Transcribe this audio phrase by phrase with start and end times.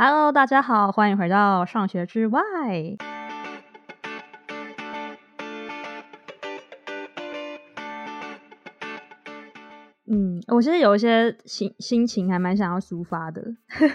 [0.00, 2.40] Hello，大家好，欢迎回到上学之外。
[10.10, 13.42] 嗯，我其实有一些心心情还蛮想要抒发的，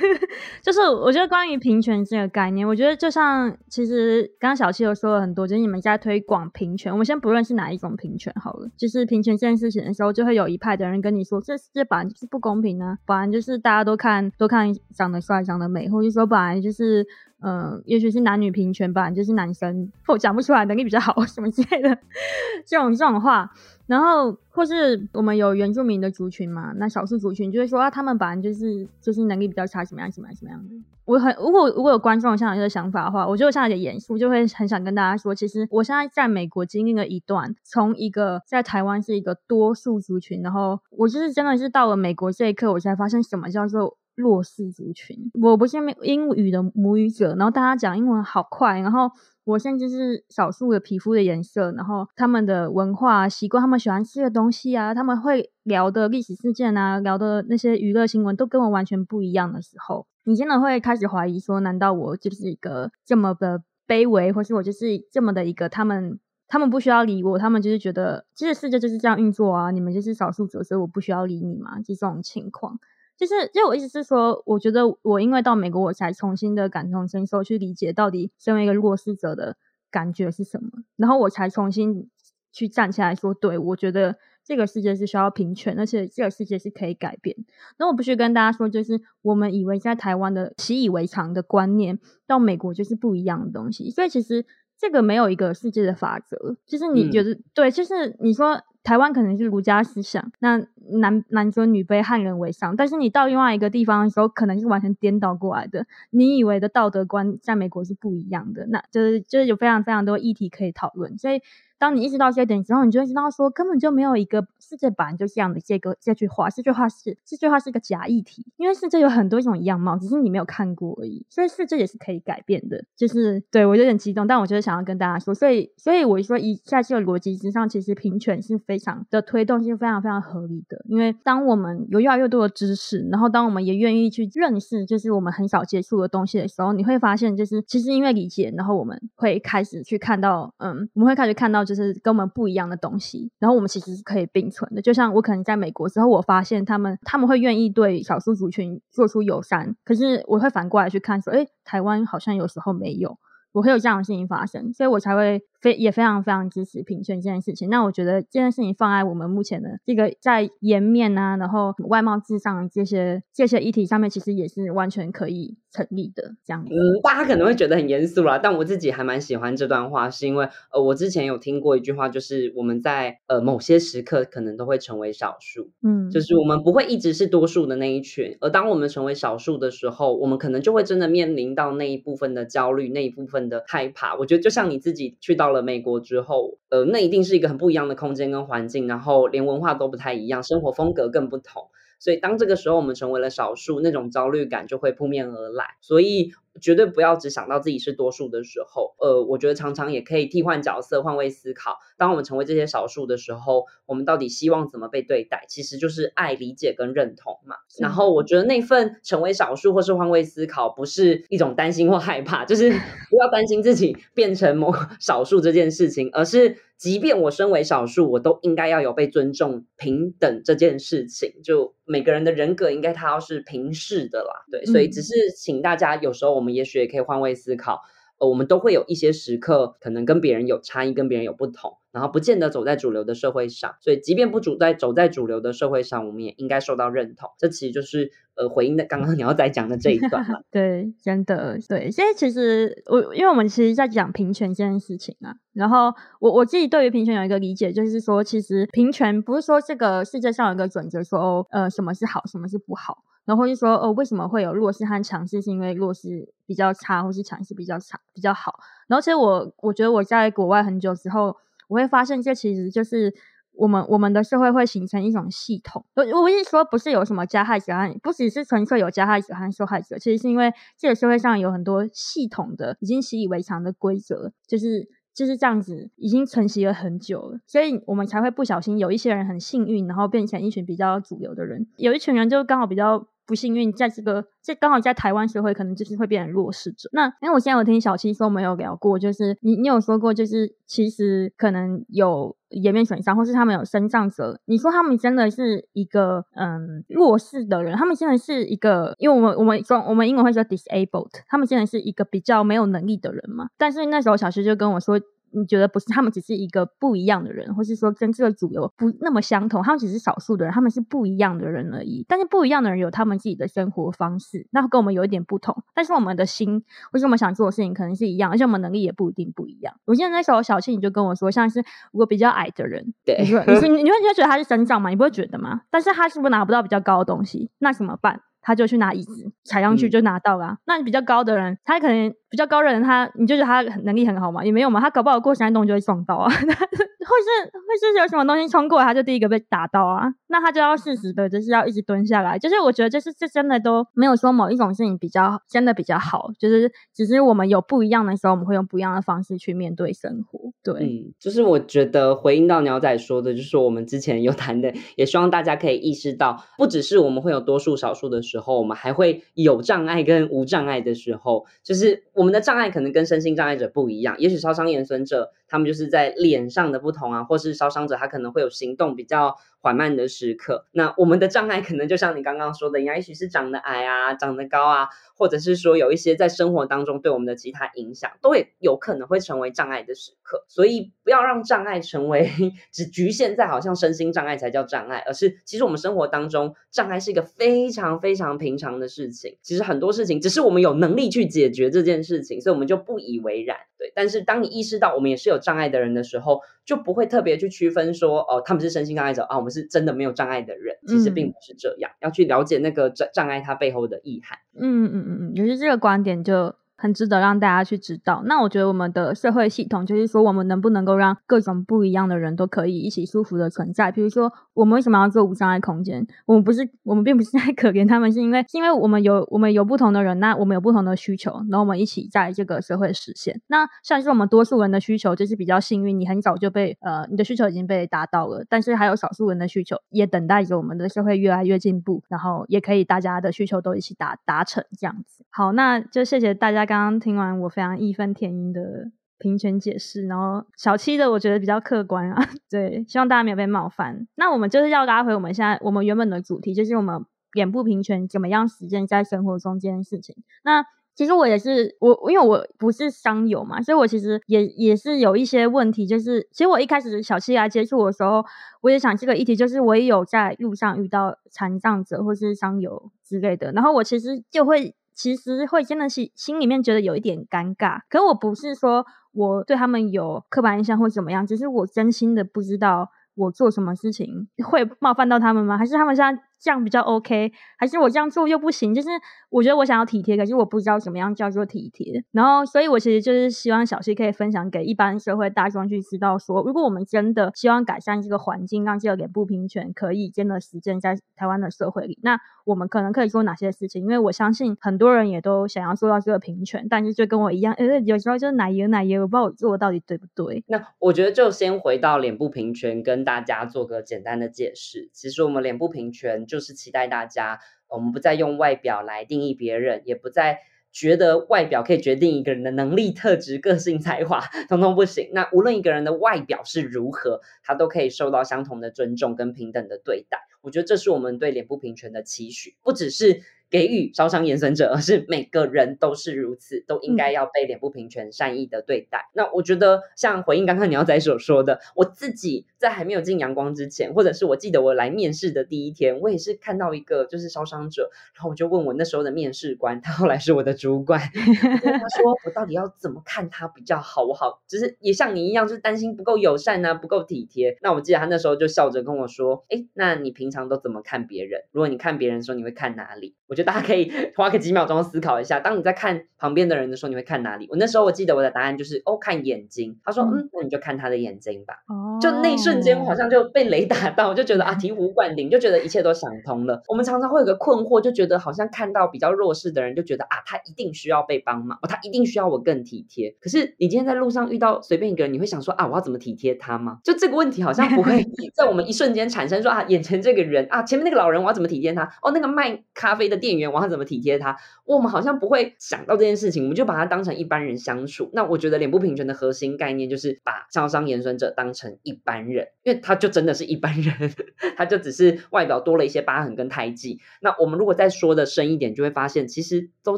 [0.62, 17.06] 就是我觉得关于平权这个概念，我觉得就像其实刚刚小七有说了很多，就是你们在推广平权，我们先不论是哪一种平权好了，就是平权这件事情的时候，就会有一派的人跟你说，这这本来就是不公平啊，本来就是大家都看都看长得帅、长得美，或者说本来就是。
[17.46, 21.90] 嗯，也许是男女平权吧，就是男生或讲不出来能力比较好 什么之类的
[22.66, 23.52] 这种这种话，
[23.94, 30.74] 然后或是我们有原住民的族群嘛，那少数族群就会说啊，他们本来就是就是能力比较差，怎么样怎么样什么样的。
[31.06, 43.98] 我很如果如果有观众像有这个想法的话，我就像有点严肃，就会很想跟大家说，其实我现在在美国经历了一段，从一个在台湾是一个多数族群，然后我就是真的是到了美国这一刻，我才发现什么叫做。
[44.16, 49.10] 弱势族群，我不是英语的母语者，然后大家讲英文好快，然后
[49.44, 72.80] 我甚至是少数的皮肤的颜色，然后他们的文化习惯，他们喜欢吃的东西啊，他们会聊的历史事件啊，聊的那些娱乐新闻都跟我完全不一样的时候，你真的会开始怀疑说，难道我就是一个这么的卑微，或是我就是这么的一个他们他们不需要理我，他们就是觉得其实世界就是这样运作啊，你们就是少数者，所以我不需要理你嘛，就这种情况。
[73.16, 79.56] 就是，就我意思是说，我觉得我因为到美国，我才重新的感同身受，去理解到底身为一个弱势者的
[79.92, 82.10] 感觉是什么，然后我才重新
[82.52, 87.38] 去站起来说，对，我觉得这个世界是需要平权，而且这个世界是可以改变。
[87.78, 93.92] 那我必须跟大家说，就是我们以为在台湾的习以为常的观念，到美国就是不一样的东西。
[93.92, 94.46] 所以其实
[94.78, 98.62] 这个没有一个世界的法则，就是你觉得、嗯、对，就是你说。
[98.84, 102.76] 台湾可能是儒家思想，那男男尊女卑，汉人为上。
[102.76, 105.86] 但是你到另外一个地方的时候，可能是完全颠倒过来的。
[106.10, 111.18] 你以为的道德观在美国是不一样的，那就是就是有非常非常多议题可以讨论。
[111.18, 111.42] 所以。
[111.80, 121.26] 当你意识到这一点之后，你就会知道说，根本就没有一个世界版就这样的这个这句话，这句话是这句话是一个假议题，因为世界有很多种样貌，只是你没有看过而已。
[121.30, 122.86] 所以世界也是可以改变的。
[122.96, 130.84] 就是对我有点激动，但我就是想要跟大家说，所以所以我说以在这个逻辑之上，其实平权是非非常的推动，是非常非常合理的。
[130.86, 144.82] 因为当我们有越来越多的知识，然后当我们也愿意去认识，就是我们很少接触的东西的时候，你会发现，就是其实因为理解，然后我们会开始去看到，嗯，我们会开始看到，就是跟我们不一样的东西，然后我们其实是可以并存的。
[144.82, 153.20] 就像我可能在美国之后，我发现他们他们会愿意对少数族群做出友善，可是我会反过来去看说，诶，台湾好像有时候没有，
[153.52, 155.44] 我会有这样的事情发生，所以我才会。
[155.64, 157.70] 非也非常非常支持平权这件事情。
[157.70, 166.36] 那我觉得这件事情放在我们目前的这个在颜面啊，然后外貌至上这些这些议题上面，其实也是完全可以成立的。
[166.44, 184.16] 这样子，嗯，大家可能会觉得很严肃啦，但我自己还蛮喜欢这段话，是因为呃，我之前有听过一句话，就是我们在呃某些时刻可能都会成为少数，嗯，就是我们不会一直是多数的那一群，而当我们成为少数的时候，我们可能就会真的面临到那一部分的焦虑，那一部分的害怕。
[184.16, 191.70] 我觉得就像你自己去到了美国之后，呃，那一定是一个很不一样的空间跟环境，然后连文化都不太一样，生活风格更不同。
[192.00, 195.66] 所以当这个时候我们成为了少数，那种焦虑感就会扑面而来。
[195.80, 196.34] 所以。
[196.62, 201.78] 绝对不要只想到自己是多数的时候，呃，我觉得常常也可以替换角色，换位思考。
[201.98, 205.46] 当我们成为这些少数的时候，我们到底希望怎么被对待？
[205.50, 207.56] 其实就是爱、理解跟认同嘛。
[207.80, 212.70] 然后我觉得那份成为少数或是换位思考，不是一种担心或害怕，就是
[213.10, 221.34] 不要担心自己变成某少数这件事情，而是即便我身为少数，我都应该要有被尊重、平等这件事情。
[221.44, 224.64] 就每个人的人格应该他要是平视的啦，对。
[224.66, 226.43] 所以只是请大家有时候我。
[226.44, 227.84] 我们也许也可以换位思考，
[228.20, 231.78] 呃，我们都会有一些时刻，可能跟别人有差异，跟别人有不同。
[231.94, 237.30] 然后不见得走在主流的社会上，所以即便不主在走在主流的社会上，我们也应该受到认同。
[237.38, 240.42] 这其实就是呃回应的刚刚你要在讲的这一段了。
[240.50, 241.92] 对，真的对。
[241.92, 258.60] 所以其实我因为我们其实在讲平权这件事情啊，然后我我自己对于平权有一个理解，就是说其实平权不是说这个世界上有一个准则说哦呃什么是好，什么是不好，然后就说哦为什么会有弱势和强势，是因为弱势比较差，或是强势比较差比较好。
[258.88, 261.36] 然后其实我我觉得我在国外很久之后。
[261.70, 263.12] 我会发现，这其实就是
[263.54, 265.84] 我们我们的社会会形成一种系统。
[265.96, 286.90] 我我一说不是有什么加害者和，不只是纯粹有加害者和受害者，其实是因为这个社会上有很多系统的已经习以为常的规则，就是就是这样子，已经承袭了很久了，所以我们才会不小心有一些人很幸运，然后变成一群比较主流的人，有一群人就刚好比较不幸运，在这个这刚好在台湾社会，可能就是会变成弱势者。
[286.92, 294.40] 那因为我现在有听小七说，没有聊过，就是你你有说过，就是其实可能有颜面损伤，或是他们有身障者。
[294.46, 303.48] 你说他们真的是一个嗯弱势的人，他们真的是一个，因为我们我们说我们英文会说 disabled，他们现在是一个比较没有能力的人嘛。
[303.58, 305.00] 但是那时候小七就跟我说。
[305.34, 312.06] 你觉得不是他们只是一个不一样的人，或是说跟这个主流不那么相同，他们只是少数的人，他们是不一样的人而已。
[312.08, 315.64] 但是不一样的人有他们自己的生活方式，那跟我们有一点不同。
[315.74, 319.74] 但是我们的心或是我们想做的事情可能是一样，而且我们能力也不一定不一样。
[319.86, 321.60] 我记得那时候小庆你就跟我说，像是
[321.92, 324.90] 如果比较矮的人，对，你说你你会你会觉得他是身障吗？
[324.90, 325.62] 你不会觉得吗？
[325.70, 327.50] 但是他是不是拿不到比较高的东西？
[327.60, 328.22] 那怎么办？
[328.44, 330.52] 他就去拿椅子踩上去就拿到了，啊。
[330.52, 334.44] 嗯、那你比较高的人，他可能比较高的人，他你就觉得他能力很好嘛？
[334.46, 336.38] 也没有嘛，他搞不好过山洞就会撞到啊，或
[337.22, 340.14] 是会是有什么东西冲过来，他就第一个被打到啊。
[340.28, 342.40] 那他就要适时的，就是要一直蹲下来。
[342.40, 350.52] 就是我觉得，就是这真的都没有说某一种事情比较真的比较好，就是只是我们有不一样的时候，我们会用不一样的方式去面对生活。
[350.64, 361.46] 对，嗯，就是我觉得回应到鸟仔说的，就是我们之前有谈的，也希望大家可以意识到，不只是我们会有多数少数的时候，我们还会有障碍跟无障碍的时候。
[361.64, 370.68] 就是我们的障碍可能跟身心障碍者不一样，也许烧伤延损者他们就是在脸上的不同啊，或是烧伤者他可能会有行动比较缓慢的时刻。
[370.74, 380.44] 那我们的障碍可能就像你刚刚说的一样，也许是长得矮啊，长得高啊，或者是说有一些在生活当中对我们的其他影响，都会有可能会成为障碍的时刻。
[380.50, 382.30] 所以不要让障碍成为
[382.74, 389.38] 只局限在好像身心障碍才叫障碍，而是其实我们生活当中障碍是一个非常非常平常的事情。
[389.42, 393.56] 其实很多事情只是我们有能力去解决这件事情，所以我们就不以为然。
[393.78, 400.76] 对，但是当你意识到我们也是有障碍的人的时候，就不会特别去区分说，哦，他们是身心障碍者啊，我们是真的没有障碍的人。
[400.88, 404.40] 其实并不是这样，嗯、要去了解那个障障碍它背后的意涵。
[404.56, 406.56] 嗯嗯嗯嗯，也是这个观点就。
[406.84, 408.22] 很值得让大家去知道。
[408.26, 413.90] 那我觉得我们的社会系统，就是说我们能不能够让各种不一样的人都可以一起舒服的存在。
[413.90, 416.06] 比如说，我们为什么要做无障碍空间？
[416.26, 423.40] 我们不是，我们并不是在 可怜他们，是因为是因为我们有我们有不同的人，那我们有不同的需求，然后我们一起在这个社会实现。
[423.48, 428.44] 那像是我们多数人的需求，就是比较幸运，你很早就被呃你的需求已经被达到了。
[428.50, 435.24] 但是还有少数人的需求也等待着我们的社会越来越进步，然后也可以大家的需求都一起达达成这样子。
[435.30, 436.73] 好，那就谢谢大家。
[436.74, 444.08] 刚刚听完我非常义愤填膺的平权解释，然后小七的我觉得比较客观啊， 对，希望大家没有被冒犯。
[444.16, 450.16] 那我们就是要拉回我们现在我们原本的主题，就是我们脸部平权怎么样实践在生活中这件事情。
[450.44, 450.66] 那
[450.96, 455.88] 其实我也是我，因为我不是商友嘛，所以我其实也也是有一些问题。
[455.88, 458.24] 就是其实我一开始小七来接触我的时候，
[458.62, 464.76] 我也想这个议题，就是我也有在路上遇到残障者或是商友之类的，然后我其实就会。
[464.96, 475.58] 其实会真的是心里面觉得有一点尴尬，可我不是说我对他们有刻板印象或怎么样，只是我真心的不知道我做什么事情会冒犯到他们吗？
[475.58, 476.22] 还是他们现在？
[476.44, 478.76] 这样比较 OK，还是我这样做又不行？
[478.76, 478.90] 就是
[479.30, 482.04] 我觉得我想要体贴，可是我不知道怎么样叫做体贴。
[482.12, 493.84] 然后，所以我其实就是希望小溪可以分享给一般社会大众去知道说，如果我们真的希望改善这个环境，让这个脸部平权可以真的实践在台湾的社会里，那我们可能可以做哪些事情？
[493.84, 500.44] 因为我相信很多人也都想要做到这个平权，但是就跟我一样，呃，有时候就是奶油奶油，我不知道我做的到底对不对。
[500.48, 504.90] 那我觉得就先回到脸部平权，跟大家做个简单的解释。
[504.92, 506.28] 其实我们脸部平权。
[506.34, 510.40] 就是期待大家，我们不再用外表来定义别人，也不再
[510.72, 515.12] 觉得外表可以决定一个人的能力、特质、个性、才华，通通不行。
[515.14, 520.18] 那无论一个人的外表是如何，他都可以受到相同的尊重跟平等的对待。
[520.42, 523.22] 我觉得这是我们对脸部平权的期许，不只是。
[523.54, 528.98] 给予烧伤延伸者， 而是每个人都是如此，都应该要被脸部平权善意的对待。
[528.98, 544.42] 嗯、那我觉得，像回应刚刚鸟仔所说的，我自己在还没有进阳光之前，或者是我记得我来面试的第一天，我也是看到一个就是烧伤者，然后我就问我那时候的面试官， 他后来是我的主管， 他说我到底要怎么看他比较好我好？
[544.48, 547.56] 就是也像你一样，就是担心不够友善啊，不够体贴。
[547.62, 551.42] 那我记得他那时候就笑着跟我说，哎，那你平常都怎么看别人？
[551.52, 553.14] 如果你看别人的时候，你会看哪里？
[553.34, 557.48] 我觉觉得大家可以 花个几秒钟思考一下，当你在看旁边的人的时候，你会看哪里？
[557.50, 559.76] 我那时候我记得我的答案就是哦，看眼睛。
[559.84, 561.56] 他说嗯，那你就看他的眼睛吧。
[561.68, 566.62] 哦，就那一瞬间，我好像就被雷打到，就觉得啊，醍醐灌顶，就觉得一切都想通了。
[566.68, 573.16] 我们常常会有个困惑，就觉得好像看到比较弱势的人，就觉得啊，他一定需要被帮忙，哦，他一定需要我更体贴。
[573.20, 576.78] 可是你今天在路上遇到随便一个人，你会想说啊，我要怎么体贴他吗？
[576.84, 581.84] 就这个问题好像不会 在我们一瞬间产生说啊，眼前这个人啊，前面那个老人我要怎么体贴他？
[582.02, 584.36] 哦，那个卖咖啡的店员我要怎么体贴他？
[584.66, 588.10] 我们好像不会想到这件事情，我们就把他当成一般人相处。
[588.12, 593.94] 那我觉得脸部平权的核心概念就是把烧伤延伸者当成一般人，因为他就真的是一般人，
[594.58, 597.00] 他就只是外表多了一些疤痕跟胎记。
[597.22, 599.98] 那我们如果再说的深一点，就会发现其实周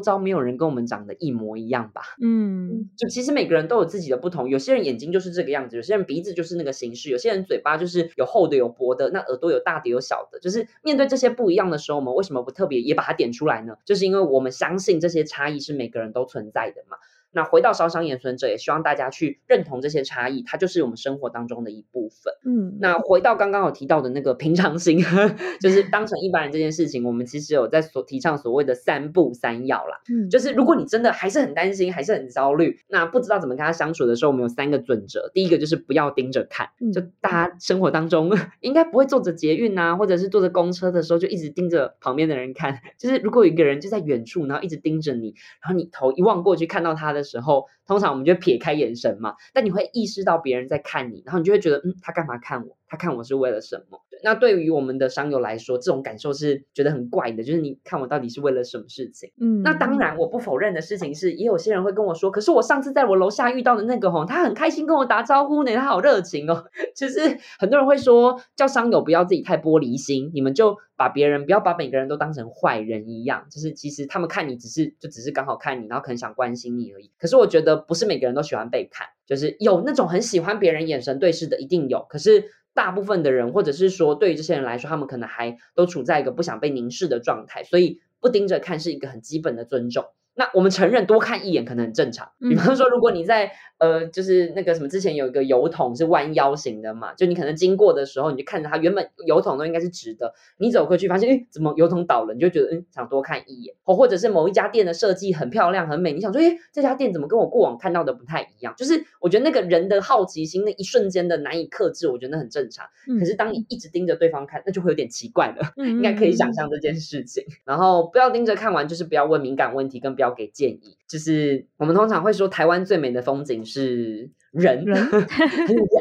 [0.00, 2.02] 遭没有人跟我们长得一模一样吧？
[2.22, 13.76] 嗯，就其实每个人都有自己的不同，有些人眼睛就是这个样子，有些人鼻子就是那个形式，有些人嘴巴就是有厚的有薄的，那耳朵有大的有小的，就是面对这些不一样的时候，我们为什么不特别也把它点出来呢？
[13.84, 16.96] 就是因为我们相信这些差异是每个人都存在的嘛。
[17.36, 22.32] 那回到烧伤延伸者，也希望大家去认同这些差异，它就是我们生活当中的一部分。
[22.46, 25.04] 嗯，那回到刚刚有提到的那个平常心，
[25.60, 30.00] 就是当成一般人这件事情，我们其实有在所提倡所谓的三不三要啦。
[30.10, 35.30] 嗯，就是如果你真的还是很担心，还是很焦虑，那不知道怎么跟他相处的时候，我们有三个准则。
[35.34, 42.80] 第一个就是不要盯着看，就大家生活当中 应该不会坐着捷运啊，或者是坐着公车的时候就一直盯着旁边的人看。
[42.98, 52.76] 就是如果有一个人就在远处，然后一直盯着你，然后你头一望过去看到他的时候，通常我们就撇开眼神嘛，但你会意识到别人在看你，然后你就会觉得，嗯，他干嘛看我？
[52.88, 54.00] 他看我是为了什么？
[54.24, 59.30] 那对于我们的商友来说，这种感受是觉得很怪的，就是你看我到底是为了什么事情？
[59.40, 66.64] 嗯，那当然，我不否认的事情是，也有些人会跟我说，可是我上次在我楼下遇到的那个吼，他很开心跟我打招呼呢，他好热情哦。
[66.94, 77.10] 其 实很多人会说，叫商友不要自己太玻璃心，你们就把别人不要把每个人都当成坏人一样，就是其实他们看你只是就只是刚好看你，然后可能想关心你而已。
[77.18, 82.50] 可是我觉得不是每个人都喜欢被看，就是有那种很喜欢别人眼神对视的，一定有，可是。
[82.76, 90.04] 大部分的人，或者是说，对于这些人来说，他们可能还都处在一个不想被凝视的状态，所以不盯着看是一个很基本的尊重。
[90.36, 93.52] 那我们承认多看一眼可能很正常，比方说，如果你在。
[93.78, 102.32] 呃，就是那个什么，之前有一个油桶是弯腰型的嘛，就你可能经过的时候，你就看着它，原本油桶都应该是直的，你走过去发现，哎，怎么油桶倒了？
[102.32, 108.72] 你就觉得，嗯，想多看一眼，或或者是某一家店的设计很漂亮很美，你想说，哎，这家店怎么跟我过往看到的不太一样？
[108.78, 112.86] 就是我觉得那个人的好奇心，那一瞬间的难以克制，我觉得那很正常。
[113.06, 117.44] 嗯、可是当你一直盯着对方看，那就会有点奇怪了，嗯、 应该可以想象这件事情。
[117.46, 120.96] 嗯、然后不要盯着看完，就是不要问敏感问题，跟不要给建议。
[121.08, 124.30] 就是我们通常会说，台湾最美的风景是。
[124.56, 124.96] 人，人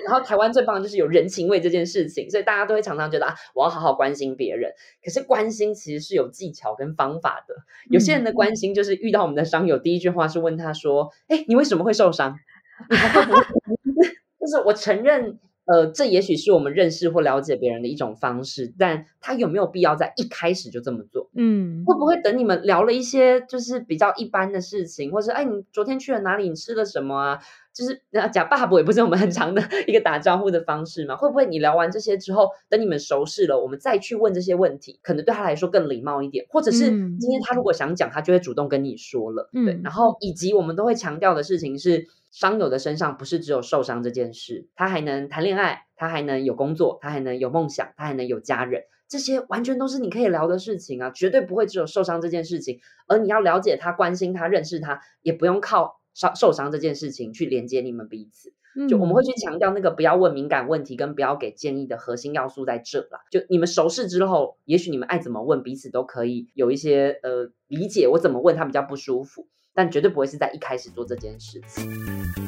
[0.05, 4.71] 然后台湾最棒的就是有人情味这件事情，所以大家都会常常觉得啊，我要好好关心别人。
[5.03, 7.53] 可是关心其实是有技巧跟方法的。
[7.89, 12.39] 有些人的关心就是遇到我们的伤友，第一句话是问他说：“哎，你为什么会受伤？”
[14.39, 21.29] 就是我承认，呃，这也许是我们认识或了解别人的一种方式，但他有没有必要在一开始就这么做？
[21.35, 26.47] 嗯，会不会等你们聊了一些就是比较一般的事情，或是哎，你昨天去了哪里？
[26.49, 27.39] 你吃了什么啊？
[27.73, 31.17] 就是假爸爸也不是我们很常的一个打招呼的方式嘛？
[31.17, 36.45] 会不会你聊完这些之后，等你们熟识了，我们再去问这些问题，可能对他来说更礼貌一点？
[36.49, 39.49] 或者是今天他如果想讲，他就会主动跟你说了。
[39.51, 52.79] 嗯、对，然后以及我们都会强调的事情是，伤友的身上不是只有受伤这件事，他还能谈恋爱，他还能有工作，他还能有梦想，他还能有家人，这些完全都是你可以聊的事情啊，绝对不会只有受伤这件事情。
[53.07, 56.01] 而你要了解他、关心他、认识他，也不用靠。
[56.15, 58.53] 伤受伤这件事情去连接你们彼此，
[58.87, 63.19] 就我们会去强调那个不要问敏感问题跟不要给建议的核心要素在这啦。
[63.29, 72.44] 就你们熟识之后，也许你们爱怎么问彼此都可以有一些呃理解，我怎么问他比较不舒服，但绝对不会是在一开始做这件事情。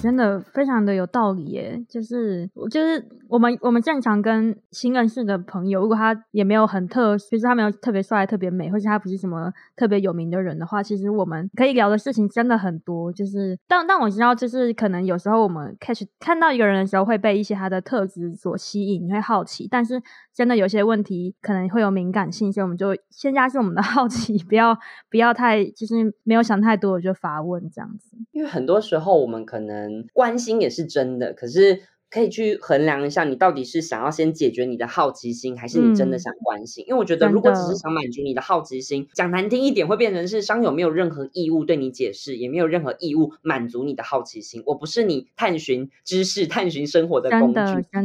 [0.00, 13.12] 真的非常的有道理耶，就是我就是我们我们正常跟新认识的朋友，如果他也没有很特，就是他没有特别帅、特别美，或者他不是什么特别有名的人的话，其实我们可以聊的事情真的很多。
[13.12, 19.66] 就是但但我知道，就是可能有时候我们 catch 看到一个人的时候，会被一些他的特质所吸引，你会好奇。
[19.68, 20.00] 但是
[20.32, 24.78] 真的有些问题可能会有敏感性，所以我们就先加深我们的 好奇，不要
[25.10, 28.16] 不要太就是没有想太多就发问这样子。
[28.30, 29.87] 因为很多时候我们可能。
[30.12, 31.80] 关心也是真的，可是
[32.10, 36.82] 可以去衡量一下，你到底是想要先解决你的好奇心，还是你真的想关心？
[36.84, 44.62] 嗯、因为我觉得，如果只是想满足你的好奇心，讲难听一点，会变成是商友没有任何义务对你解释，也没有任何义务满足你的好奇心。
[44.64, 47.60] 我不是你探寻知识、探寻生活的工具，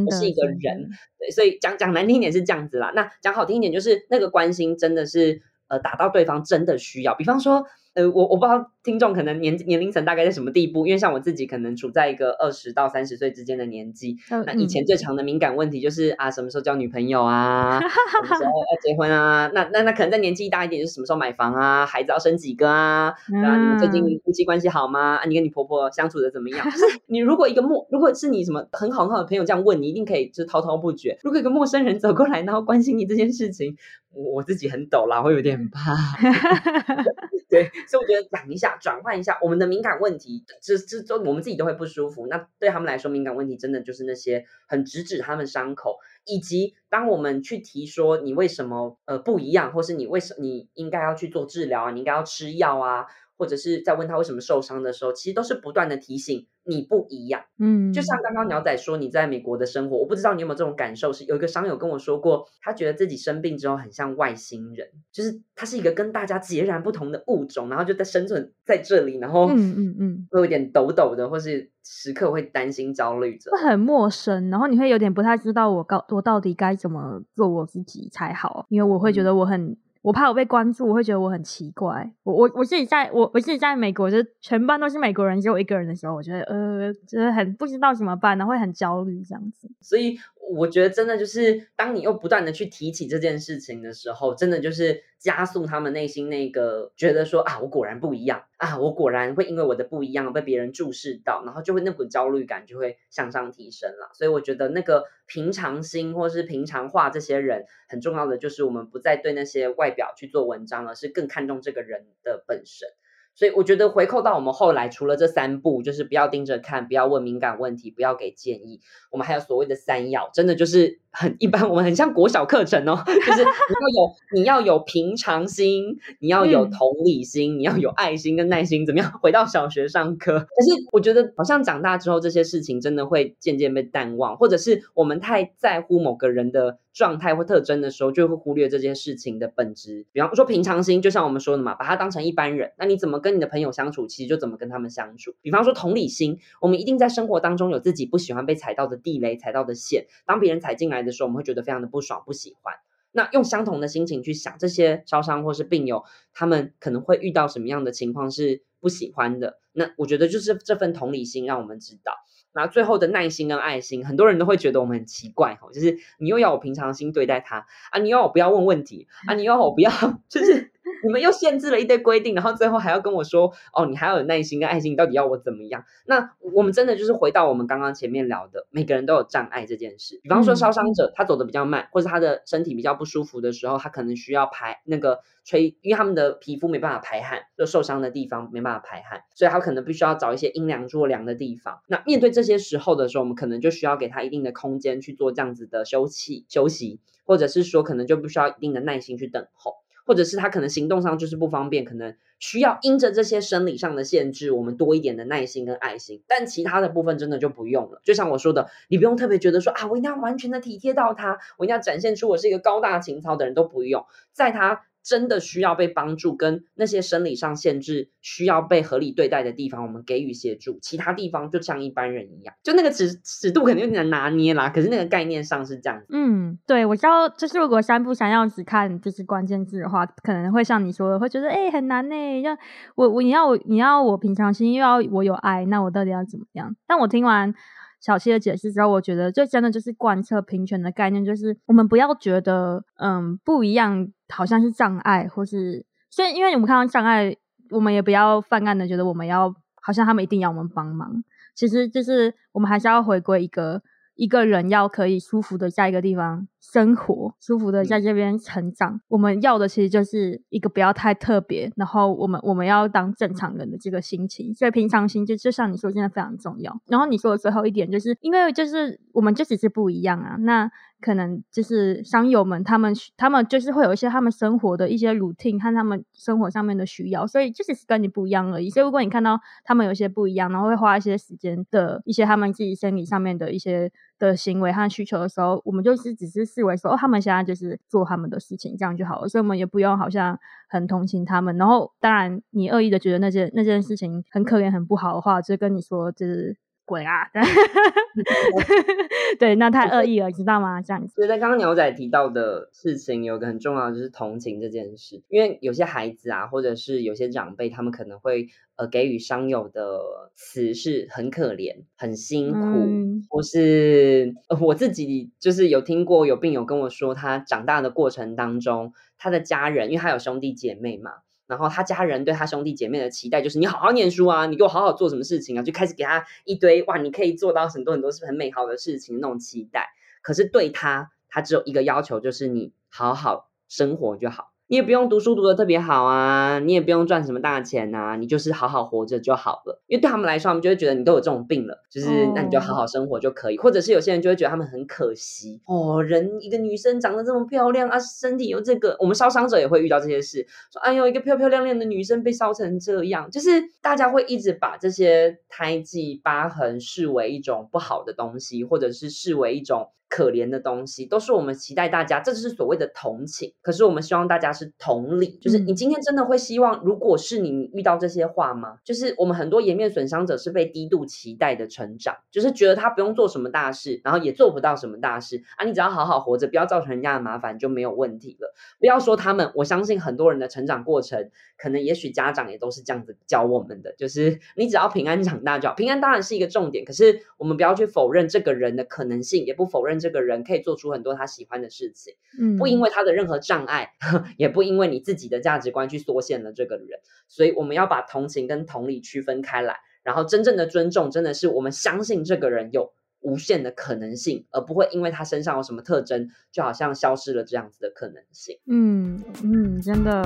[0.06, 0.90] 我是一个人。
[1.18, 2.92] 对，所以讲讲难听一点是这样子啦。
[2.94, 7.14] 那讲好听一点，就是那个关心真的是呃，打到对方真的需要。
[7.14, 7.64] 比方说。
[7.94, 14.16] 呃，我我不知道听众可能年年龄层大概在什么地步，因为像我自己可能处在一个二十到三十岁之间的年纪。
[14.30, 17.78] 嗯、那以前最常的敏感问题就是啊，什么时候交女朋友啊？
[17.80, 17.86] 什
[18.20, 19.48] 么时候要结婚啊？
[19.54, 21.86] 那那那可能在年纪大一点，就是什么时候买房啊？
[21.86, 23.14] 孩子要生几个啊？
[23.28, 25.16] 对啊，你们最近夫妻关系好吗？
[25.16, 26.64] 啊，你跟你婆婆相处的怎么样？
[26.68, 31.16] 就是你如果一个陌，如果是你什么很好很好的朋友这样问你，一定可以就是滔滔不绝。
[31.22, 33.76] 如果一个陌生人走过来，然后关心你这件事情，
[34.12, 35.94] 我我自己很抖啦，会有点怕。
[37.48, 42.26] 对， 所以我觉得讲一下，转换一下我们的敏感问题，这这都我们自己都会不舒服。
[42.26, 53.06] 那对他们来说，敏感问题真的就是那些很直指他们伤口，以及当我们去提说你为什么呃不一样，或是你为什你应该要去做治疗啊，你应该要吃药啊。
[53.36, 57.42] 或者是在问他为什么受伤的时候，其实都是不断的提醒你不一样。
[57.58, 61.12] 嗯，就像刚刚鸟仔说你在美国的生活，我不知道你有没有这种感受。
[61.12, 79.76] 是有一个商友跟我说过，他觉得自己生病之后很像外星人，就是他是一个跟大家截然不同的物种，然后就在生存在这里，然后嗯嗯嗯，会有点抖抖的，或是时刻会担心焦虑着，会很陌生，然后你会有点不太知道我告我到底该怎么做我自己才好，因为我会觉得我很。
[80.04, 82.12] 我怕我被关注，我会觉得我很奇怪。
[82.24, 89.66] 我我我自己在我我自己在美国，就是全班都是美国人，只有我一个人的时候，我觉得呃，就是很不知道怎么办，然后会很焦虑这样子。
[89.80, 90.20] 所以。
[90.50, 104.10] 我觉得真的就是，当你又不断的去提起这件事情的时候，真的就是加速他们内心那个觉得说啊，我果然不一样啊，我果然会因为我的不一样被别人注视到，然后就会那股焦虑感就会向上提升了。
[104.12, 112.88] 所以我觉得那个平常心或是平常化，这些人很重要的就是我们不再对那些外表去做文章，而是更看重这个人的本身。
[113.34, 121.00] 所以我觉得回扣到我们后来，除了这三步，就是不要盯着看，不要问敏感问题，不要给建议，我们还有所谓的三要，真的就是。
[121.16, 129.12] 很一般，我们很像国小课程哦， 就是你要有你要有平常心，你要有同理心，嗯、你要有爱心跟耐心，怎么样？
[129.22, 140.06] 回到小学上课，可是我觉得好像长大之后，这些事情真的会渐渐被淡忘，或者是我们太在乎某个人的状态或特征的时候，就会忽略这件事情的本质。
[140.12, 145.34] 比方说平常心，就像我们说的嘛，把他当成一般人，那你怎么跟你的朋友相处，其实就怎么跟他们相处。
[145.42, 152.74] 比方说同理心，我们一定在生活当中有自己不喜欢被踩到的地雷、踩到的线，当别人踩进来的时候，我们会觉得非常的不爽、不喜欢。
[153.10, 159.58] 那用相同的心情去想，这些烧伤或是病友，他们可能会遇到什么样的情况是不喜欢的。
[159.72, 162.12] 那我觉得就是这份同理心，让我们知道。
[162.52, 169.90] 那最后的耐心跟爱心，很多人都会觉得我们很奇怪哦，就是你又要我平常心对待他啊，你要我不要问问题啊，你要我不要
[170.28, 170.73] 就是。
[171.04, 175.84] 你们又限制了一堆规定，然后最后还要跟我说，哦，你还要有耐心跟爱心，你到底要我怎么样？
[176.06, 180.18] 那我们真的就是回到我们刚刚前面聊的，每个人都有障碍这件事。
[180.22, 191.80] 比方说烧伤者，他走的比较慢，或者他的身体比较不舒服的时候，他可能需要排那个吹，因为他们的皮肤没办法排汗，就受伤的地方没办法排汗，所以他可能必须要找一些阴凉弱凉的地方。
[191.86, 199.83] 那面对这些时候的时候，我们可能就需要给他一定的空间去做这样子的休憩休息，或者是说可能就不需要一定的耐心去等候。
[200.04, 206.22] 或者是他可能行动上就是不方便，可能需要因着这些生理上的限制，我们多一点的耐心跟爱心。
[206.28, 208.00] 但其他的部分真的就不用了。
[208.04, 214.06] 就像我说的，你不用特别觉得说啊，我一定要完全的体贴到他，我一定要展现出我是一个高大情操的人，都不用。
[214.32, 214.82] 在他。
[215.04, 220.78] 真的需要被帮助，跟那些生理上限制需要被合理对待的地方，我们给予协助。
[220.80, 224.70] 其他地方就像一般人一样，就那个尺尺度肯定有点难拿捏啦。
[224.70, 226.02] 可是那个概念上是这样。
[226.08, 232.56] 嗯，对，我知道，就是如果三不想要只看就是关键字的话，可能会像你说的，会觉得哎、很难呢、要
[232.94, 236.74] 我我你要我你要我平常心，又要我有爱，那我到底要怎么样？
[236.86, 237.54] 但我听完。
[238.04, 247.34] 小七的解释之后，我觉得这真的就是贯彻平权的概念，就是我们不要觉得，嗯，不一样好像是障碍，或是所以，因为我们看到障碍，
[247.70, 251.24] 我们也不要泛滥的觉得我们要好像他们一定要我们帮忙。
[251.54, 253.80] 其实就是我们还是要回归一个
[254.16, 258.94] 一个人要可以舒服的在一个地方生活，舒服的在这边成长。
[258.94, 264.54] 嗯、我们要的其实就是一个不要太特别，然后我们我们要当正常人的这个心情。
[264.54, 266.74] 所以平常心就就像你说，真的非常重要。
[266.86, 270.70] 然后你说的最后一点，就是因为就是我们就只是不一样啊，那。
[271.00, 278.70] 可能就是商友们，他们他们就是会有一些他们生活的一些 routine 和他们生活上面的需要，所以就只是跟你不一样而已。
[278.70, 289.28] 所以如果你看到他们有一些不一样，然后会花一些时间的一些他们自己生理上面的一些的行为和需求的时候，我们就是只是视为说，哦，他们现在就是做他们的事情，这样就好了。
[289.28, 291.56] 所以我们也不用好像很同情他们。
[291.56, 296.56] 然后当然你恶意的觉得那件那件事情很可怜很不好的话，就跟你说就是。
[296.84, 297.30] 鬼啊！
[299.38, 300.80] 对，那太恶意了，知道吗？
[300.82, 301.14] 这样子。
[301.14, 310.00] 所以在刚刚牛仔提到的事情，有个很重要的就是同情这件事，因为有些孩子啊，或者是有些长辈，他们可能会呃给予伤友的
[310.34, 321.12] 词是很可怜、很辛苦，嗯、或是、呃、我自己就是有听过有病友跟我说，他长大的过程当中，他的家人，因为他有兄弟姐妹嘛。
[321.54, 329.90] 然后他家人对他兄弟姐妹的期待就是你好好念书啊，你给我好好做什么事情啊，就开始给他一堆哇，你可以做到很多很多是很美好的事情那种期待。
[330.20, 334.53] 可是对他，他只有一个要求，就是你好好生活就好。
[334.66, 339.82] 你也不用读书读得特别好啊，你也不用赚什么大钱啊，你就是好好活着就好了。
[339.86, 343.58] 因为对他们来说，他们就会觉得你都有这种病了，就是那你就好好生活就可以。
[343.58, 359.90] 或者是有些人就会觉得他们很可惜哦，人一个女生长得这么漂亮啊，身体有这个，我们烧伤者也会遇到这些事，说哎呦，一个漂漂亮亮的女生被烧成这样，就是大家会一直把这些胎记疤痕视为一种不好的东西，或者是视为一种。
[360.08, 363.52] 可怜的东西都是我们期待大家，这就是所谓的同情。
[363.62, 368.76] 可是我们希望大家是同理，就是你今天真的会希望，如果是你，你遇到这些话吗？
[368.84, 378.54] 就是我们很多颜面损伤者是被低度期待的成长，就是觉得他不用做什么大事，然后也做不到什么大事啊，你只要好好活着，不要造成人家的麻烦就没有问题了。
[378.78, 385.74] 不要说他们，我相信很多人的成长过程，可能也许家长也都是这样子教我们的，就是你只要平安长大就好。
[385.74, 389.93] 平安当然是一个重点，可是我们不要去否认这个人的可能性，也不否认。
[390.00, 393.92] 这个人可以做出很多他喜欢的事情，嗯，不因为他的任何障碍，
[394.36, 408.58] 也不因为你自己的价值观去缩限了这个人，所以我们要把同情跟同理区分开来，然后真正的尊重，真的是我们相信这个人有无限的可能性，而不会因为他身上有什么特征，就好像消失了这样子的可能性。
[408.66, 410.22] 嗯嗯，真的。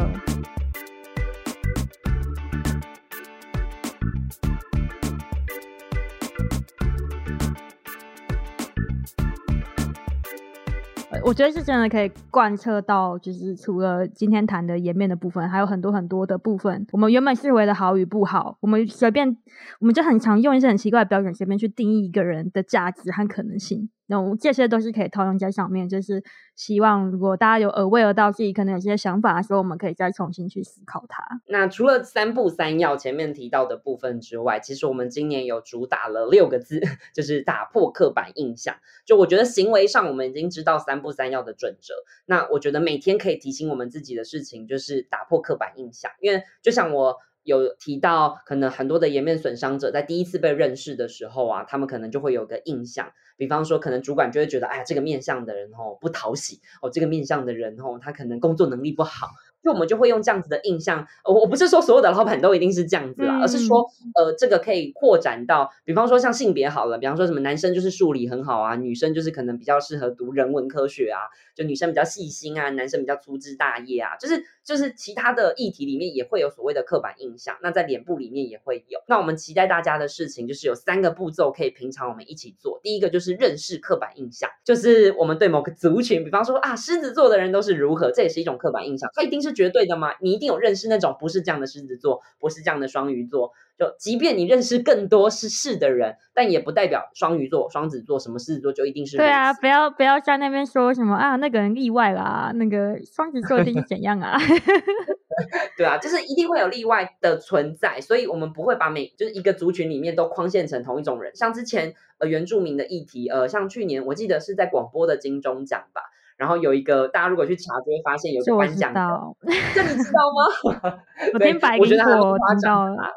[11.28, 16.86] 我觉得是真的可以贯彻到，就是除了今天谈的颜面的部分，还有很多很多的部分。
[16.90, 19.36] 我们原本视为的好与不好，我们随便，
[19.78, 23.90] 我们就很常用一些很奇怪的标准，随便去定义一个人的价值和可能性。
[24.08, 26.22] 那我这些都是可以套用在上面，就是
[26.56, 31.22] 希望如果大家有耳闻到自己可能有些想法的时候，我们可以再重新去思考它。
[31.46, 36.80] 那除了三不三要前面提到的部分之外，其实我们今年有主打了六个字，
[37.14, 38.74] 就是打破刻板印象。
[39.04, 41.94] 就我觉得行为上我们已经知道三不三要的准则，
[42.26, 47.16] 那我觉得每天可以提醒我们自己的事情就是打破刻板印象，因为就像我。
[47.44, 59.28] 有提到，可能很多的颜面损伤者在第一次被认识的时候啊，他们可能就会有个印象，比方说，可能主管就会觉得，哎呀，这个面相的人哦不讨喜哦，这个面相的人哦，他可能工作能力不好。
[59.60, 71.22] 就我们就会用这样子的印象，我我不是说所有的老板都一定是这样子啦，嗯、而是说，呃，这个可以扩展到，比方说像性别好了，比方说什么男生就是数理很好啊，女生就是可能比较适合读人文科学啊，
[71.56, 79.00] 就女生比较细心啊，男生比较粗枝大叶啊，就是就是其他的议题里面也会有所谓的刻板印象，那在脸部里面也会有。
[79.08, 89.48] 那我们期待大家的事情就是有三个步骤可以平常我们一起做，第一个就是认识刻板印象，就是我们对某个族群，比方说啊，狮子座的人都是如何，这也是一种刻板印象，它一定是。
[89.48, 90.12] 是绝对的吗？
[90.20, 93.50] 你一定有认识那种不是这样的狮子座，不是这样的双鱼座。
[93.78, 99.16] 就即便你认识更多是是的人，但也不代表双鱼座、双子座、什么狮子座就一定是。
[99.16, 104.36] 对啊，不要不要在那边说什么啊，那个人例外啦，那个双子座一定是怎样啊？
[105.76, 111.34] 对啊，就是一定会有例外的存在，所以我们不会把每就是一个族群里面都框限成同一种人。
[111.34, 116.02] 像之前呃原住民的议题，呃，像去年我记得是在广播的金钟奖吧。
[116.36, 119.00] 然后有一个，大家如果去查，就会发现有个颁奖的，
[119.74, 121.02] 这你知道吗？
[121.34, 123.10] 我听白我觉得很夸张啊。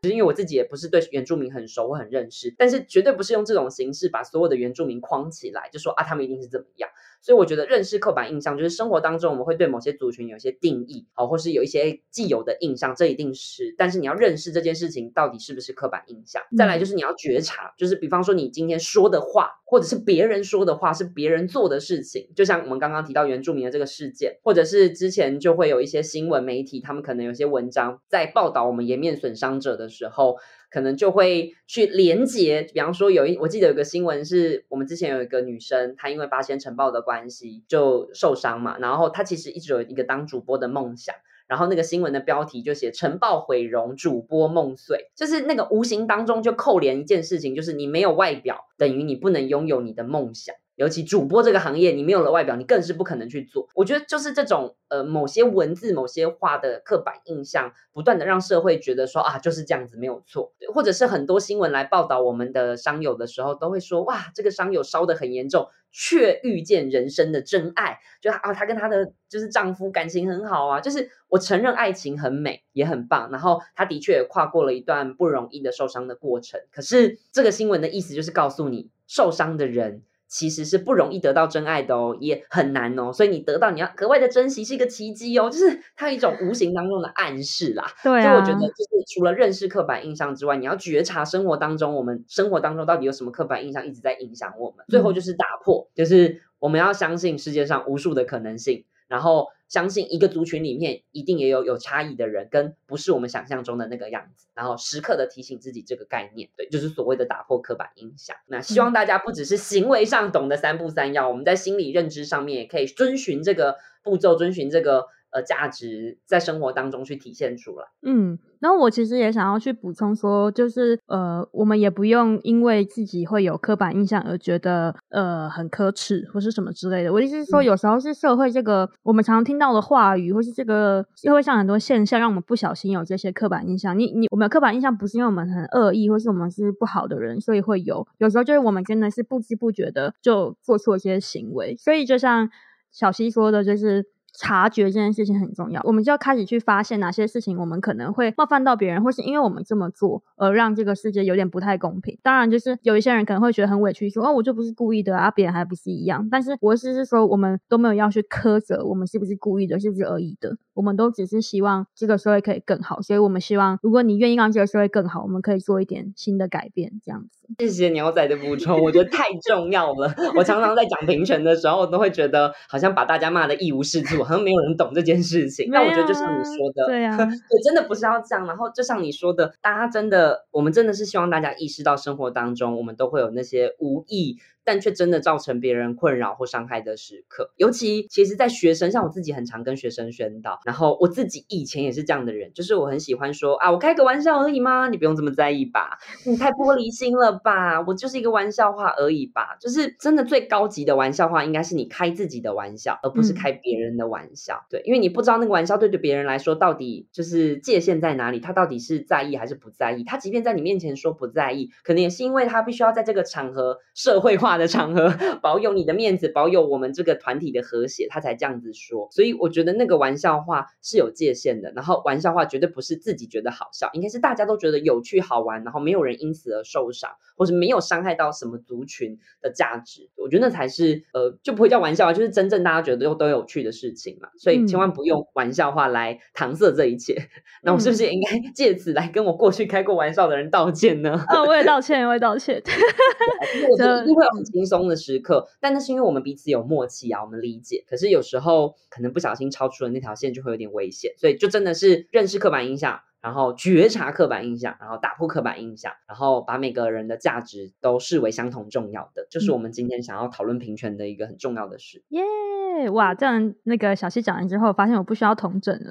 [0.00, 6.88] 其实因为我自己也不是对原住民很熟，我很认识，但是绝对不是用这种形式把所有的原住民框起来，就说啊，他们一定是怎么样。
[7.20, 13.74] 所以我觉得认识刻板印象，就是生活当中我们会对某些族群有一些定义，好，或是有一些既有的印象，这一定是。
[13.76, 16.42] 但是你要认识这件事情到底是不是刻板印象。
[16.56, 22.28] 再来就是你要觉察，就是比方说你今天说的话或者是别人说的话，是别人做的事情。
[22.34, 30.36] 就像我们刚刚提到原住民的这个事件，或者是之前就会有一些新闻媒体，他们可能有些文章在报道我们颜面损伤者的时候，
[30.70, 32.62] 可能就会去连接。
[32.72, 41.14] 比方说，有一我记得有个新闻是我们之前有一个女生，她因为八仙尘爆的关系就受伤嘛，然后她其实一直有一个当主播的梦想。
[41.46, 50.54] 然后那个新闻的标题就写“尘爆毁容，主播梦碎”，就是那个无形当中就扣连一件事情，就是你没有外表，等于你不能拥有你的梦想。
[50.78, 53.68] 尤其主播这个行业，你没有了外表，你更是不可能去做。
[53.74, 76.60] 我觉得就是这种呃某些文字、某些话的刻板印象，不断的让社会觉得说啊就是这样子没有错，或者是很多新闻来报道我们的伤友的时候，都会说哇这个伤友烧得很严重，却遇见人生的真爱，就啊她跟她的就是丈夫感情很好啊，就是我承认爱情很美也很棒，然后她的确也跨过了一段不容易的受伤的过程。
[76.70, 80.04] 可是这个新闻的意思就是告诉你，受伤的人。
[80.28, 87.84] 其实是不容易得到真爱的哦，也很难哦，所以你得到你要格外的珍惜，是一个奇迹哦，就是它有一种无形当中的暗示啦。
[88.04, 94.84] 对啊，所以我觉得就是除了认识刻板印象之外，你要觉察生活当中我们生活当中到底有什么刻板印象一直在影响我们。
[94.88, 99.46] 最后就是打破，就是我们要相信世界上无数的可能性，然后。
[99.68, 108.36] 相信一个族群里面一定也有有差异的人，跟不是我们想象中的那个样子，然后时刻的提醒自己这个概念，对，就是所谓的打破刻板印象。
[108.46, 115.06] 那希望大家不只是行为上懂得三不三要，我们在心理认知上面也可以遵循这个步骤，遵循这个。
[115.30, 117.84] 呃，价值在生活当中去体现出来。
[118.02, 127.12] 嗯，然后我其实也想要去补充说，就是呃，我们也不用因为自己会有刻板印象而觉得呃很可耻或是什么之类的。
[127.12, 133.98] 我的意思是说，有时候是社会这个、嗯、我们常常听到的话语，或是这个社会上很多现象，让我们不小心有这些刻板印象。
[133.98, 138.06] 你你，我们有刻板印象不是因为我们很恶意，或是我们是不好的人，所以会有。
[138.16, 141.76] 有时候就是我们真的是不知不觉的就做错一些行为。
[141.76, 142.48] 所以就像
[142.90, 144.06] 小溪说的，就是。
[144.40, 152.16] 察觉这件事情很重要，我们就要开始去发现哪些事情我们可能会冒犯到别人，或是因为我们这么做而让这个世界有点不太公平。
[152.22, 160.56] 当然，就是有一些人可能会觉得很委屈，说：“哦，我就不是故意的啊，别人还不是一样。”但是我是是说，我们都没有要去苛责我们是不是故意的，是不是恶意的。
[160.74, 167.48] 我们都只是希望这个社会可以更好，所以我们希望，如果你愿意让这个社会更好，我们可以做一点新的改变，这样子。
[167.58, 170.14] 谢谢鸟仔的补充，我觉得太重要了。
[170.36, 175.70] 我常常在讲平权的时候，我都会觉得好像把大家骂得一无是处，好像没有人懂这件事情。
[175.72, 178.46] 但我觉得就像你说的，对呀、啊， 对，真的不是要这样。
[178.46, 184.36] 然后就像你说的，大家真的，我们真的是希望大家意识到生活当中，我们都会有那些无意。
[184.68, 214.57] 但却真的造成别人困扰或伤害的时刻，尤其其实，在学生，像我自己很常跟学生宣导，然后我自己以前也是这样的人，就是我很喜欢说啊，我开个玩笑而已嘛，你不用这么在意吧，你太玻璃心了吧，我就是一个玩笑话而已吧，就是真的最高级的玩笑话，应该是你开自己的玩笑，而不是开别人的玩笑，嗯、对，因为你不知道那个玩笑对对别人来说到底就是界限在哪里，他到底是在意还是不在意，他即便在你面前说不在意，可能也是因为他必须要在这个场合社会化。
[214.58, 219.08] 的场合，保有你的面子，保有我们这个团体的和谐，他才这样子说。
[219.10, 221.72] 所以我觉得那个玩笑话是有界限的。
[221.74, 230.10] 然后玩笑话绝对不是自己觉得好笑，应该是大家都觉得有趣好玩，然后没有人因此而受伤，或是没有伤害到什么族群的价值。
[230.16, 234.28] 我觉得那才是呃，就不会叫玩笑话，就是真正大家觉得都都有趣的事情嘛。
[234.36, 237.14] 所以千万不用玩笑话来搪塞这一切。
[237.14, 237.28] 嗯、
[237.62, 241.24] 那我是不是也应该 借此来跟我过去开过玩笑的人道歉呢？
[241.28, 242.60] 哦，我也道歉，我也道歉。
[243.70, 244.30] 我觉得一定会有。
[244.48, 247.84] 轻松的时刻，但那是因为我们彼此有默契啊，我们理解。
[247.88, 251.12] 可是有时候可能不小心超出了那条线，就会有点危险。
[251.16, 262.02] 所以就真的是认识刻板印象，然后觉察刻板印象，然后打破刻板印象，然后把每个人的价值都视为相同重要的，就是我们今天想要讨论平权的一个很重要的事。
[262.08, 262.57] 耶、yeah!，
[262.90, 265.90] 哇，这样那个小溪讲完之后，发现我不需要同诊了。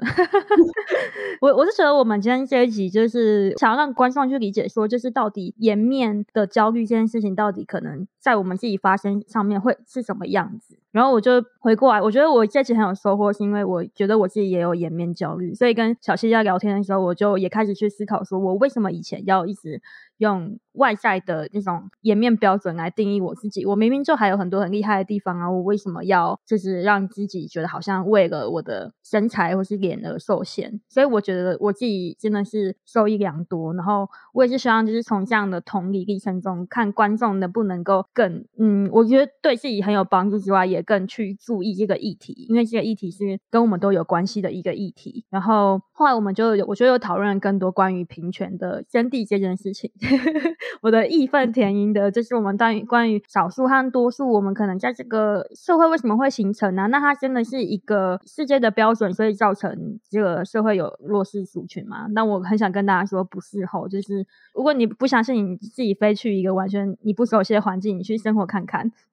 [1.40, 10.78] 我我是觉得我们今天这一集就是想要让观众去理解，说就是到底颜面的焦虑这件事情，到底可能在我们自己发生上面会是什么样子。
[10.90, 19.80] 然后我就回过来，我觉得我这次很有收获，是因为我觉得我自己也有颜面焦虑，所以跟小溪在聊天的时候，我就也开始去思考，说我为什么以前要一直
[20.16, 23.66] 用外在的那种颜面标准来定义我自己？
[23.66, 30.80] 我明明就还有很多很厉害的地方啊，我为什么要就是让自己觉得好像为了我的身材或是脸而受限？
[30.88, 33.74] 所以我觉得我自己真的是受益良多。
[33.74, 45.24] 然后我也是希望就是从这样的同理历程中，看观众能不能够更嗯，我觉得对自己很有帮助之外，也更去注意这个议题，因为这个议题是跟我们都有关系的一个议题。
[45.30, 49.90] 然后后来我们就，我觉得有讨论更多关于平权的真谛这件事情。
[50.82, 56.86] 我的义愤填膺的，就是我们关于关于少数和多数，我们可能在这个社会为什么会形成呢？
[56.88, 62.06] 那它真的是一个世界的标准，所以造成这个社会有弱势族群吗？
[62.12, 68.90] 那我很想跟大家说，不是吼，就是如果你不相信，你自己飞去一个完全你不熟悉的环境，你去生活看看。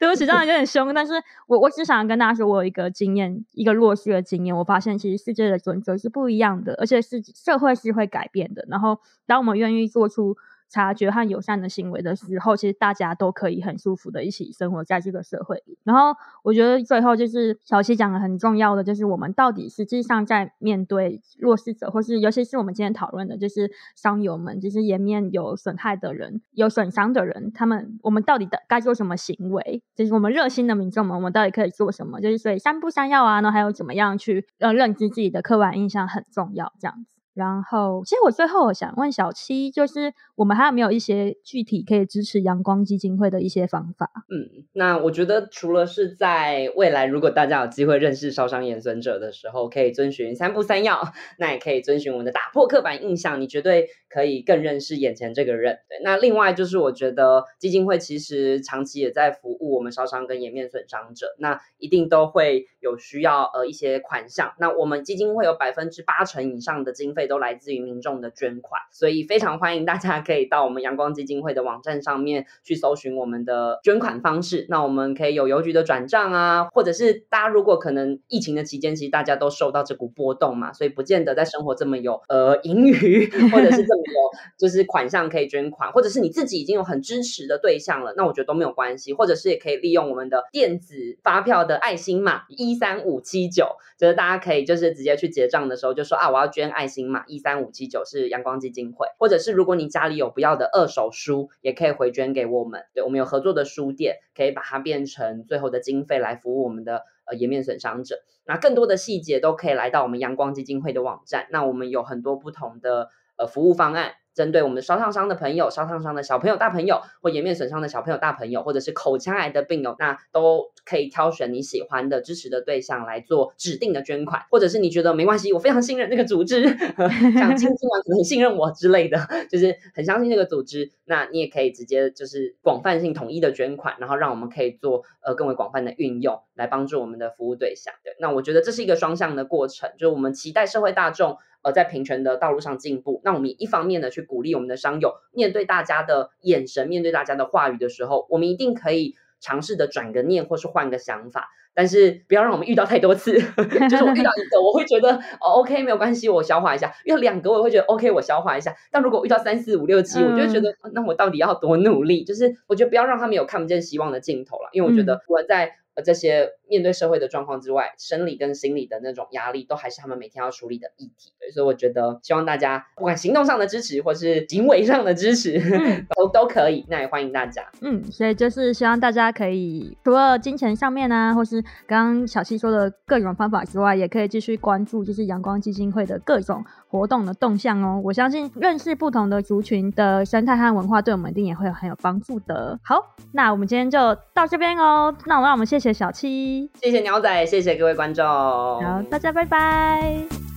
[0.00, 1.14] 对不起，这样有点凶，但是
[1.46, 8.64] 我我只想跟大家说，我有一个经验，一个弱势的经验，我发现其实世界的准则是不一样的，而且是社会是会改变的。
[8.68, 10.36] 然后，当我们愿意做出。
[10.72, 15.76] 察觉和友善的行为的时候，其实大家都可以很舒服的一起生活在这个社会里。
[15.84, 29.82] 然后我觉得最后就是小七讲的很重要的，就是我们到底实际上在面对弱势者，或是尤其是我们今天讨论的，就是伤友们，就是颜面有损害的人、有损伤的人，他们我们到底的该做什么行为？
[29.94, 32.18] 就是我们热心的民众们，我们到底可以做什么？
[32.20, 37.21] 就是所以三不三要啊，那还有怎么样去呃认知自己的刻板印象很重要，这样子。
[37.34, 44.10] 然后，其实我最后我想问小七，就是我们还有没有一些具体可以支持阳光基金会的一些方法？
[44.28, 51.00] 嗯，那我觉得除了是在未来，如果大家有机会认识烧伤颜损者的时候，可以遵循三不三要，
[51.38, 55.78] 那也可以遵循我们的打破刻板印象，你绝对可以更认识眼前这个人。
[55.88, 67.21] 对，那另外就是我觉得基金会其实长期也在服务我们烧伤跟颜面损伤者，那一定都会有需要呃一些款项，那我们基金会有百分之八成以上的经费。
[67.26, 74.66] 都来自于民众的捐款，所以非常欢迎大家可以到我们阳光基金会的网站上面去搜寻我们的捐款方式。
[74.68, 93.66] 那我们可以有邮局的转账啊，或者是大家如果可能疫情的期间，其实大家都受到这股波动嘛，所以不见得在生活这么有呃盈余，或者是这么有就是款项可以捐款，或者是你自己已经有很支持的对象了，那我觉得都没有关系，或者是也可以利用我们的电子发票的爱心码一三五七九，
[93.98, 97.24] 就是大家可以就是直接去结账的时候就说啊，我要捐爱心码。
[97.28, 102.84] 一三五七九是阳光基金会，或者是如果你家里有不要的二手书，也可以回捐给我们。
[102.94, 108.22] 对，我们有合作的书店，可以把它变成最后的经费来服务我们的呃颜面损伤者。
[108.44, 111.46] 那更多的细节都可以来到我们阳光基金会的网站。
[111.50, 114.14] 那我们有很多不同的呃服务方案。
[114.34, 126.62] 针对我们烧烫伤的朋友、烧烫伤的小朋友、大朋友，或颜面损伤的小朋友、大朋友，或者是口腔癌的病友，那都可以挑选你喜欢的支持的对象来做指定的捐款，或者是你觉得没关系，我非常信任那个组织，
[127.36, 129.18] 像金金丸可能很信任我之类的，
[129.50, 137.92] 就是很相信那个组织，那你也可以直接就是广泛性统一的捐款，然后让我们可以做呃更为广泛的运用，来帮助我们的服务对象。
[138.02, 141.36] 对，那我觉得这是一个双向的过程，就是我们期待社会大众。
[141.62, 153.32] 呃，在平权的道路上进步，那我们一方面呢，去鼓励我们的商友，面对大家的眼神，面对大家的话语的时候，我们一定可以尝试的转个念，或是换个想法，但是不要让我们遇到太多次。
[153.88, 158.74] 就是我遇到一个，我会觉得哦，OK，没有关系，我消化一下；遇到两个，我会觉得 OK，我消化一下。
[158.90, 162.24] 但如果遇到三四五六七，我就觉得，嗯，那我到底要多努力？
[162.24, 165.76] 就是我觉得不要让他们有看不见希望的尽头了，因为我觉得我在。
[165.94, 171.30] 而这些面对社会的状况之外，生理跟心理的那种压力，都还是他们每天要处理的议题。
[171.52, 176.86] 所以我觉得，希望大家不管行动上的支持，或是行为上的支持，嗯、 都都可以。
[176.88, 177.62] 那也欢迎大家。
[177.82, 188.00] 嗯，所以就是希望大家可以除了金钱上面啊，或是刚刚小七说的各种方法之外，也可以继续关注，就是阳光基金会的各种活动的动向哦。
[188.02, 192.80] 我相信认识不同的族群的生态和文化，对我们一定也会有很有帮助的。
[192.82, 195.14] 好，那我们今天就到这边哦。
[195.26, 200.51] 那我让我们谢谢小七，谢谢鸟仔，谢谢各位观众，好，大家拜拜。